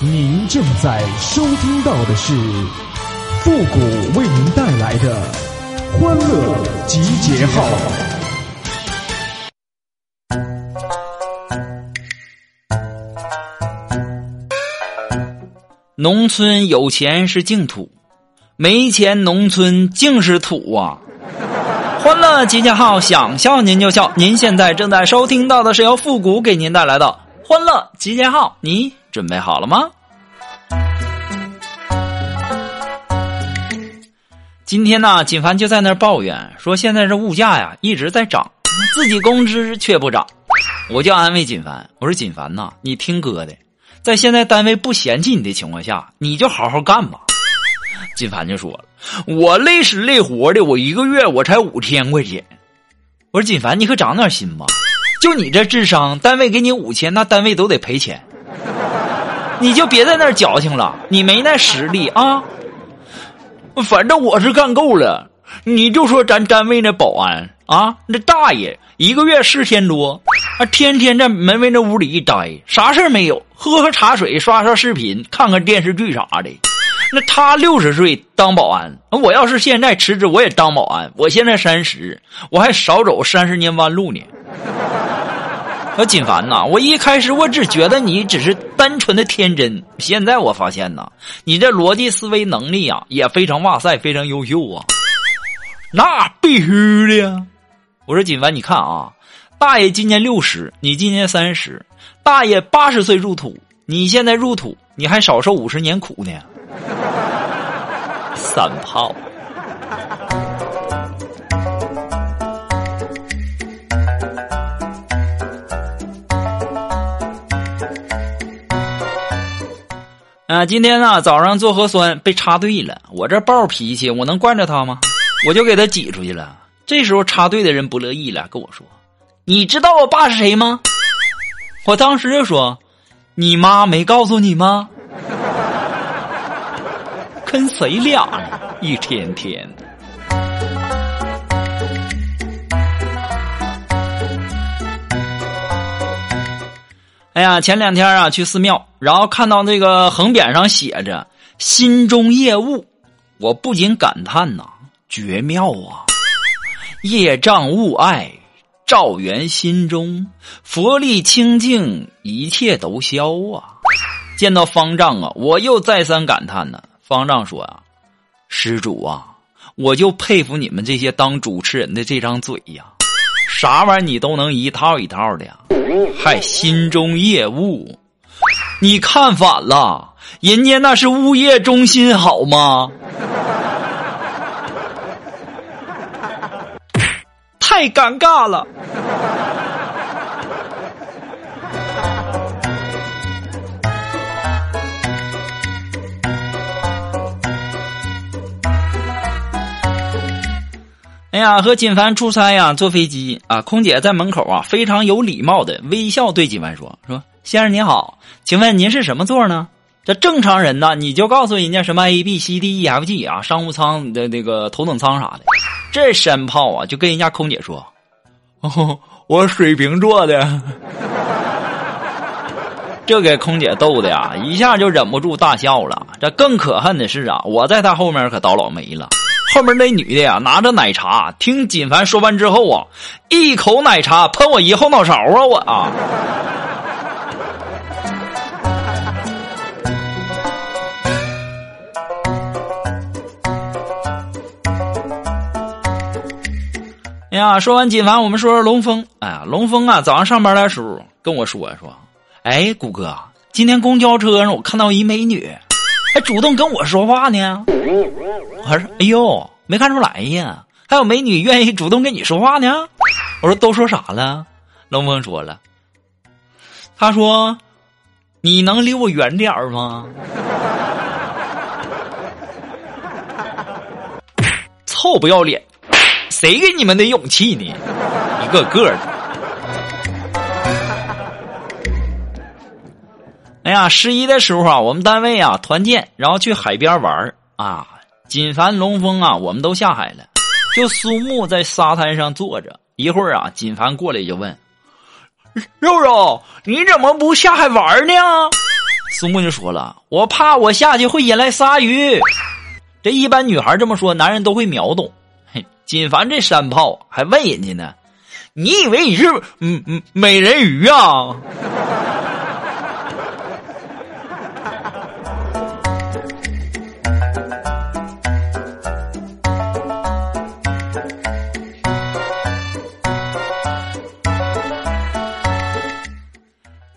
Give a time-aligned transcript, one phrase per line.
[0.00, 2.32] 您正在收听到的是
[3.40, 3.80] 复古
[4.16, 5.20] 为您带来的
[5.98, 7.64] 欢乐集结号。
[15.96, 17.90] 农村有钱是净土，
[18.54, 20.98] 没钱农村净是土啊！
[22.04, 24.12] 欢乐集结号，想笑您就笑。
[24.14, 29.90] 您现在正在收听到的是由复古给您带来的欢乐集结号，你准备好了吗？
[34.64, 38.50] 今天呢，锦凡就在那儿抱怨说：“现在这物价呀一直在涨，
[38.94, 40.26] 自己工资却不涨。”
[40.92, 43.56] 我就安慰锦凡，我说：“锦凡呐，你听哥的，
[44.02, 47.18] 在现在单位不嫌弃你的情况下，你就好好干吧。”
[48.14, 48.84] 锦凡就说了
[49.26, 52.44] ：“我累死累活的，我一个月我才五千块钱。”
[53.32, 54.66] 我说：“锦凡，你可长点心吧！
[55.22, 58.22] 就你这智商，单位给你五千，那单位都得赔钱。
[59.60, 62.42] 你就别在那儿矫情了，你没那实力啊！
[63.84, 65.28] 反正我是干够了。
[65.64, 70.20] 你就说咱单位那保安啊，那大爷一个月四千多，
[70.58, 76.50] 啊，天天在门卫那屋里一待，啥事没有，喝喝茶水，刷刷视频，看看电视剧啥的。”
[77.10, 81.10] 那他六十岁当保安，我要是现在辞职，我也当保安。
[81.16, 84.20] 我现在三十，我还少走三十年弯路呢。
[85.98, 91.10] 说锦凡呐，我一开始我只觉得你只是单纯的天真，现在我发现呐，
[91.42, 94.84] 你这逻辑思维能力呀也非常哇塞，非常优秀啊。
[95.92, 97.44] 那必须的呀。
[98.06, 99.10] 我说锦凡，你看啊，
[99.58, 101.84] 大爷今年六十，你今年三十，
[102.22, 106.30] 大爷八十岁入土，你现在入土，你还少受五十年苦呢。
[108.38, 109.12] 三炮。
[120.48, 124.98] 啊，今天呢早上做核酸被插队了，我这暴脾气，我能惯着他吗？
[125.46, 126.56] 我就给他挤出去了。
[126.86, 128.86] 这时候插队的人不乐意了，跟我说
[129.44, 130.80] ：“你知道我爸是谁吗？”
[131.84, 132.78] 我当时就说
[133.36, 134.88] ：“你妈没告诉你吗？”
[137.44, 138.48] 跟谁俩呢？
[138.80, 139.84] 一天天的。
[147.38, 151.24] 哎呀，前两天啊去寺庙，然后看到那个横匾上写着
[151.56, 152.84] “心中业物”，
[153.38, 154.64] 我不禁感叹呐，
[155.08, 156.02] 绝妙啊！
[157.04, 158.32] 业障勿爱，
[158.84, 160.26] 照圆心中，
[160.64, 163.78] 佛力清净，一切都消啊！
[164.36, 166.82] 见到方丈啊，我又再三感叹呢。
[167.00, 167.78] 方丈说：“啊，
[168.48, 169.24] 施主啊，
[169.76, 172.84] 我就佩服你们这些当主持人的这张嘴呀，
[173.60, 175.56] 啥玩意儿你都能一套一套的呀，
[176.22, 177.98] 还心中业务，
[178.80, 182.88] 你看反了，人家那是物业中心好吗？
[187.58, 188.64] 太尴尬了。”
[201.38, 209.68] 哎呀，和锦凡出差呀，坐飞机啊，空姐在门口啊，非常有礼貌的微笑对锦凡说：“说先生您好，请问您是什么座呢？
[210.04, 215.42] 这正常人呢，你就告诉人家什么 A B C D E F G 啊，商务舱的那个头等舱啥的。
[215.92, 217.86] 这山炮啊，就跟人家空姐说：
[218.62, 218.98] 哦，
[219.28, 220.60] 我水瓶座的。
[223.06, 226.04] 这给空姐逗的呀，一下就忍不住大笑了。
[226.20, 229.08] 这更可恨的是啊，我在他后面可倒老霉了。”
[229.54, 232.86] 后面那女的呀，拿着奶茶，听锦凡说完之后啊，
[233.28, 235.44] 一口奶茶喷我一后脑勺啊！
[235.46, 235.92] 我啊，
[247.30, 249.04] 哎呀，说完锦凡，我们说说龙峰。
[249.20, 251.96] 哎呀，龙峰啊，早上上班的时候跟我说说，
[252.42, 253.16] 哎，谷哥，
[253.52, 255.50] 今天公交车上我看到一美女。
[256.14, 262.88] 还主动跟我说话呢，我说：“哎呦，没看出来呀，还有美女愿意主动跟你说话呢。”
[263.42, 264.44] 我说：“都说啥了？”
[264.88, 265.60] 龙峰说了
[266.96, 267.56] ：“他说，
[268.40, 270.06] 你能离我远点儿吗？”
[274.86, 275.62] 臭不要脸，
[276.30, 277.72] 谁给你们的勇气呢？
[278.44, 279.17] 一个个的。
[283.68, 287.86] 哎呀，十一的时候啊，我们单位啊团建，然后去海边玩啊。
[288.26, 290.24] 锦凡、龙峰啊，我们都下海了，
[290.74, 292.80] 就苏木在沙滩上坐着。
[292.96, 294.58] 一会儿啊，锦凡过来就问
[295.80, 298.14] ：“肉肉，你怎么不下海玩呢？”
[299.12, 302.18] 苏木就说了：“我怕我下去会引来鲨鱼。”
[303.04, 305.12] 这一般女孩这么说，男人都会秒懂。
[305.52, 307.92] 嘿，锦凡这山炮还问人家呢
[308.56, 309.26] ：“你以为你是
[309.58, 311.36] 嗯嗯美人鱼啊？”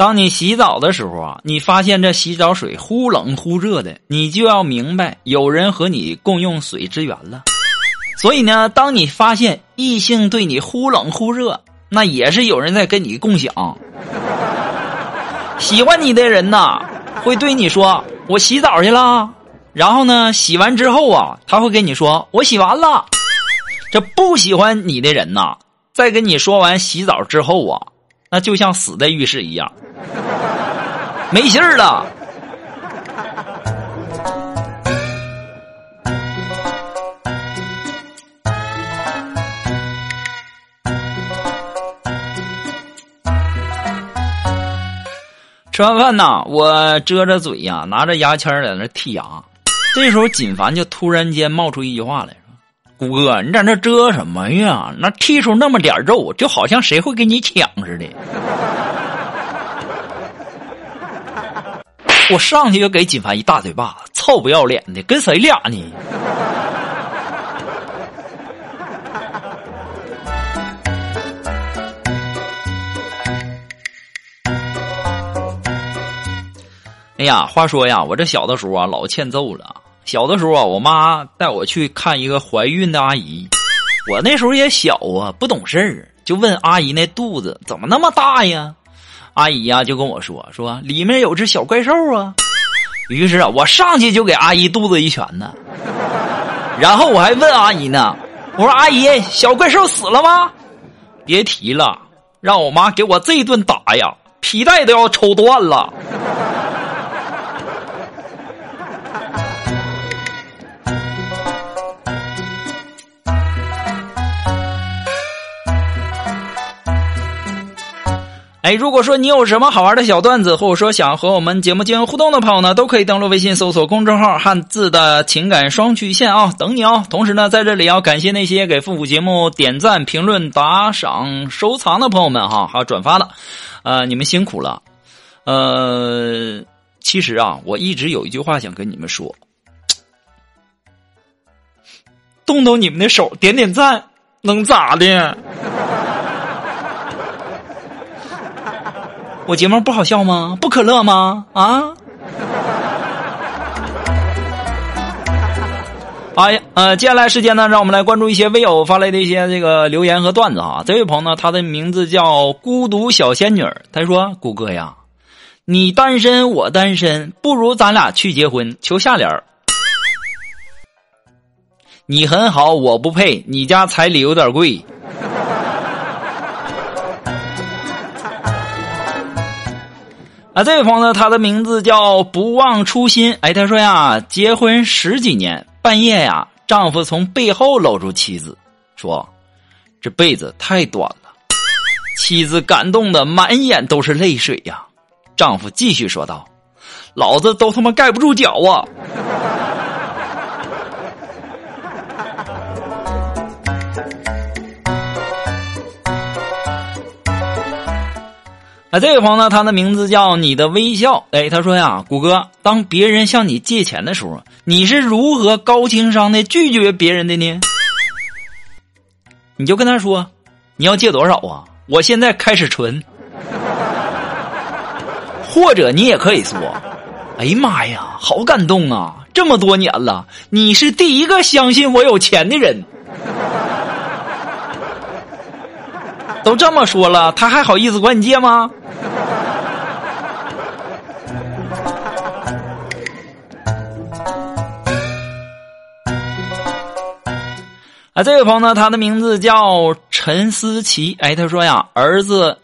[0.00, 7.42] 当你洗澡的时候啊，你发现这洗澡水忽冷忽热的，你就要明白有人和你共用水资源了。
[8.18, 11.60] 所以呢，当你发现异性对你忽冷忽热，
[11.90, 13.76] 那也是有人在跟你共享。
[15.58, 16.80] 喜欢你的人呐，
[17.22, 19.28] 会对你说：“我洗澡去了。”
[19.74, 23.04] 然后呢，洗完之后啊，他会跟你说：“我洗完了。”
[23.92, 25.58] 这不喜欢你的人呐，
[25.92, 27.78] 在跟你说完洗澡之后啊，
[28.30, 29.70] 那就像死在浴室一样。
[31.32, 32.06] 没信儿了。
[45.72, 49.24] 吃完饭呐，我遮着嘴呀，拿着牙签在那剔牙。
[49.94, 52.52] 这时候，锦凡就突然间冒出一句话来说
[52.98, 54.92] ：“谷哥，你在那遮什么呀？
[54.98, 58.04] 那剔出那么点肉，就好像谁会跟你抢似的。”
[62.32, 65.84] 我上去就给锦凡一大嘴巴子，臭不要脸的，跟谁俩呢？
[77.18, 79.76] 哎呀，话说呀，我这小的时候啊，老欠揍了。
[80.06, 83.46] 小的时候啊，我妈带我去看一个怀孕的阿姨，
[84.10, 88.74] 我那时候也小啊，不懂事儿，就问阿姨那肚子怎么那么大呀？
[89.34, 92.34] 阿姨呀，就跟我说说里面有只小怪兽啊。
[93.08, 95.52] 于是啊，我上去就给阿姨肚子一拳呢。
[96.78, 98.16] 然后我还问阿姨呢，
[98.56, 100.50] 我说阿姨，小怪兽死了吗？
[101.24, 101.98] 别提了，
[102.40, 105.92] 让我妈给我这一顿打呀，皮带都要抽断了。
[118.70, 127.02] 哎，如果说你有什么好玩的小段子，或者说想和我们节目进行互动的朋友呢，都可以登录微信搜索公众号“汉字的情感双曲线”啊，等你哦。
[127.10, 133.28] 同时呢，在这里要感谢那些给复古节目点赞、评论、打赏、收藏的朋友们哈，还有转发的，
[133.82, 134.80] 呃，你们辛苦了。
[135.42, 136.62] 呃，
[137.00, 139.34] 其实啊，我一直有一句话想跟你们说，
[142.46, 144.04] 动动你们的手，点点赞，
[144.42, 145.36] 能咋的？
[149.50, 150.56] 我节目不好笑吗？
[150.60, 151.44] 不可乐吗？
[151.54, 151.92] 啊！
[156.36, 160.84] 哎呀，呃，接下来时间呢，让我们来关注一些微友发来的一些这个留言和段子啊。
[160.86, 164.94] 这位朋友呢，他的名字叫孤独小仙女他说：“谷歌呀，
[165.64, 169.28] 你单身我单身，不如咱俩去结婚。”求下联
[172.06, 174.84] 你很好，我不配，你家彩礼有点贵。
[180.52, 183.36] 啊，这位朋友，他的名字叫不忘初心。
[183.40, 188.58] 哎，他说呀，结婚十几年，半夜呀，丈夫从背后搂住妻子，
[188.96, 189.26] 说
[190.02, 191.30] ：“这辈子太短了。”
[192.18, 194.82] 妻子感动的满眼都是泪水呀。
[195.36, 196.44] 丈夫继续说道
[197.14, 198.82] ：“老子都他妈盖不住脚啊！”
[208.90, 211.24] 啊，这位朋友呢，他的名字叫你的微笑。
[211.30, 217.60] 哎，他说呀，谷歌，当别人向你借钱的时候，你是如何高情商的拒绝别人的呢？
[219.56, 220.26] 你就跟他说，
[220.74, 221.62] 你要借多少啊？
[221.86, 223.00] 我现在开始存。
[225.46, 226.58] 或者你也可以说，
[227.38, 229.14] 哎呀妈呀，好感动啊！
[229.32, 232.82] 这么多年了，你是第一个相信我有钱的人。
[236.42, 238.68] 都这么说了，他还好意思管你借吗？
[248.22, 251.16] 这位朋友呢，他的名字叫陈思琪。
[251.20, 252.58] 哎，他说呀，儿子，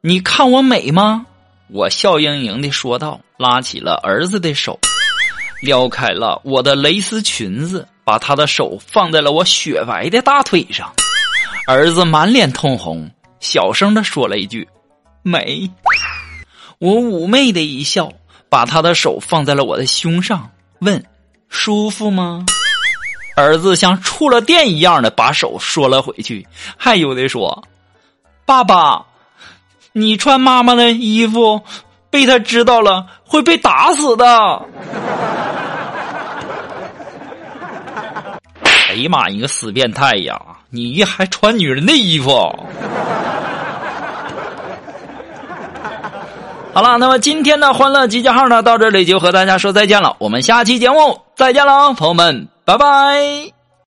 [0.00, 1.26] 你看我美吗？
[1.68, 4.78] 我笑盈盈的说道，拉起了儿子的手，
[5.62, 10.92] 撩开了我的蕾丝裙子，把他的手放在了我雪白的大腿上。
[11.66, 14.66] 儿子满脸通红，小声的说了一句
[15.22, 15.70] ：“美。”
[16.80, 18.10] 我妩媚的一笑，
[18.48, 20.50] 把他的手放在了我的胸上，
[20.80, 21.04] 问
[21.50, 22.46] ：“舒服吗？”
[23.38, 27.62] 儿子像触了电一样的把手缩了回去，还有的说
[28.44, 29.06] ：“爸爸，
[29.92, 31.62] 你穿妈妈的衣服，
[32.10, 34.26] 被他知道了会被打死的。
[38.90, 40.40] ”哎呀妈，你个死变态呀！
[40.70, 42.30] 你还穿女人的衣服？
[46.74, 50.16] 好了，那么今天的欢乐集结号呢，到这里就和大家说再见了。
[50.18, 53.57] 我们下期节目再见了，朋友们，拜拜。